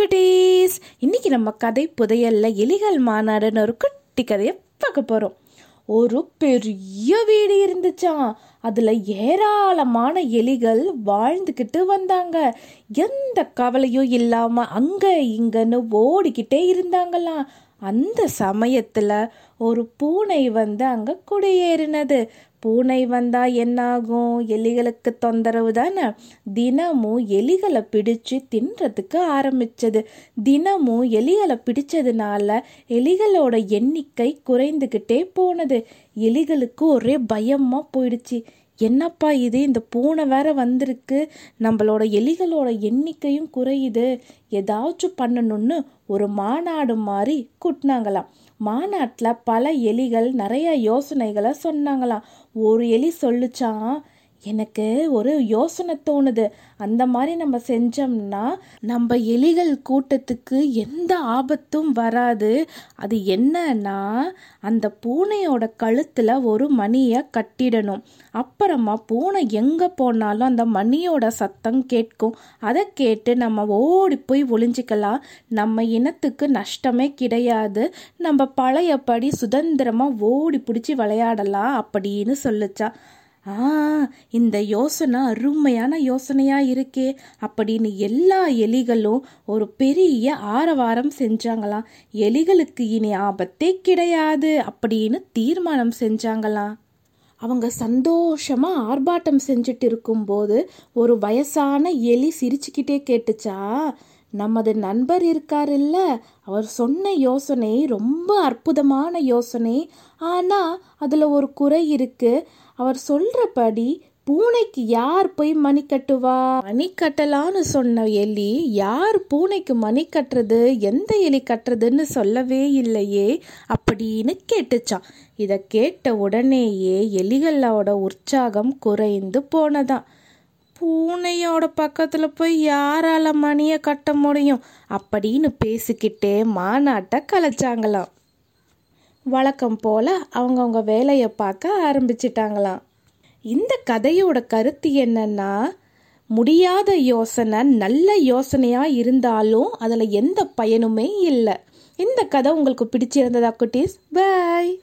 [0.00, 5.34] குட்டீஸ் இன்னைக்கு நம்ம கதை புதையல்ல எலிகள் மாநாடுன்னு ஒரு குட்டி கதையை பார்க்க போகிறோம்
[5.86, 12.36] ஒரு பெரிய வீடு இருந்துச்சாம் அதில் ஏராளமான எலிகள் வாழ்ந்துக்கிட்டு வந்தாங்க.
[12.92, 17.44] எந்த கவலையும் இல்லாமல் அங்கே இங்கன்னு ஓடிக்கிட்டே இருந்தாங்களாம்.
[17.84, 19.14] அந்த சமயத்தில்
[19.58, 22.18] ஒரு பூனை வந்து அங்கே குடியேறினது.
[22.62, 24.34] பூனை வந்தால் என்னாகும்?
[24.48, 26.06] எலிகளுக்கு தொந்தரவு தானே?
[26.54, 30.00] தினமும் எலிகளை பிடிச்சு தின்றதுக்கு ஆரம்பிச்சது.
[30.44, 35.78] தினமும் எலிகளை பிடிச்சதுனால எலிகளோட எண்ணிக்கை குறைந்துக்கிட்டே போனது.
[36.16, 38.38] எலிகளுக்கு ஒரே பயமாக போயிடுச்சு.
[38.76, 39.60] என்னப்பா இது?
[39.60, 41.30] இந்த பூனை வேற வந்திருக்கு.
[41.60, 44.20] நம்மளோட எலிகளோட எண்ணிக்கையும் குறையுது.
[44.50, 48.26] ஏதாச்சும் பண்ணணும்னு ஒரு மாநாடு மாதிரி கூட்டினாங்களாம்.
[48.56, 52.22] மாநாட்டில் பல எலிகள் நிறைய யோசனைகளை சொன்னாங்களாம்.
[52.52, 54.00] ஒரு எலி சொல்லிச்சான்
[54.44, 56.44] எனக்கு ஒரு யோசனை தோணுது.
[56.76, 58.44] அந்த மாதிரி நம்ம செஞ்சோம்னா
[58.80, 62.50] நம்ம எலிகள் கூட்டத்துக்கு எந்த ஆபத்தும் வராது.
[62.94, 64.22] அது என்னன்னா
[64.60, 68.02] அந்த பூனையோட கழுத்தில் ஒரு மணியை கட்டிடணும்.
[68.30, 72.36] அப்புறமா பூனை எங்கே போனாலும் அந்த மணியோட சத்தம் கேட்கும்.
[72.58, 75.20] அதை கேட்டு நம்ம ஓடி போய் ஒளிஞ்சிக்கலாம்.
[75.48, 77.94] நம்ம இனத்துக்கு நஷ்டமே கிடையாது.
[78.16, 82.88] நம்ம பழையபடி சுதந்திரமாக ஓடி பிடிச்சி விளையாடலாம் அப்படின்னு சொல்லுச்சா.
[83.46, 83.54] ஆ
[84.30, 91.84] இந்த யோசனை அருமையான யோசனையா இருக்கே அப்படின்னு எல்லா எலிகளும் ஒரு பெரிய ஆரவாரம் செஞ்சாங்களாம்
[92.14, 96.74] எலிகளுக்கு இனி ஆபத்தே கிடையாது அப்படின்னு தீர்மானம் செஞ்சாங்களாம்
[97.36, 103.90] அவங்க சந்தோஷமா ஆர்ப்பாட்டம் செஞ்சுட்டு இருக்கும்போது ஒரு வயசான எலி சிரிச்சுக்கிட்டே கேட்டுச்சா?
[104.34, 105.96] நமது நண்பர் இருக்காருல்ல
[106.44, 109.76] அவர் சொன்ன யோசனை ரொம்ப அற்புதமான யோசனை.
[110.30, 112.32] ஆனால் அதில் ஒரு குறை இருக்கு.
[112.78, 113.88] அவர் சொல்கிறபடி
[114.26, 116.36] பூனைக்கு யார் போய் மணி கட்டுவா?
[116.62, 120.60] மணி கட்டலான்னு சொன்ன எலி யார் பூனைக்கு மணி கட்டுறது?
[120.80, 123.28] எந்த எலி கட்டுறதுன்னு சொல்லவே இல்லையே
[123.74, 130.04] அப்படின்னு கேட்டுச்சான் இதை கேட்ட உடனேயே எலிகளோட உற்சாகம் குறைந்து போனதான்
[130.84, 138.10] பூனையோட பக்கத்தில் போய் யாரால மணியை கட்ட முடியும் அப்படின்னு பேசிக்கிட்டே மாநாட்டை கலைச்சாங்களாம்.
[139.22, 142.82] வழக்கம் போல அவங்கவுங்க வேலையை பார்க்க ஆரம்பிச்சிட்டாங்களாம்.
[143.42, 145.62] இந்த கதையோட கருத்து என்னன்னா
[146.26, 151.56] முடியாத யோசனை நல்ல யோசனையாக இருந்தாலும் அதில் எந்த பயனுமே இல்லை.
[151.96, 153.96] இந்த கதை உங்களுக்கு பிடிச்சிருந்ததா குட்டீஸ்?
[154.12, 154.80] பாய்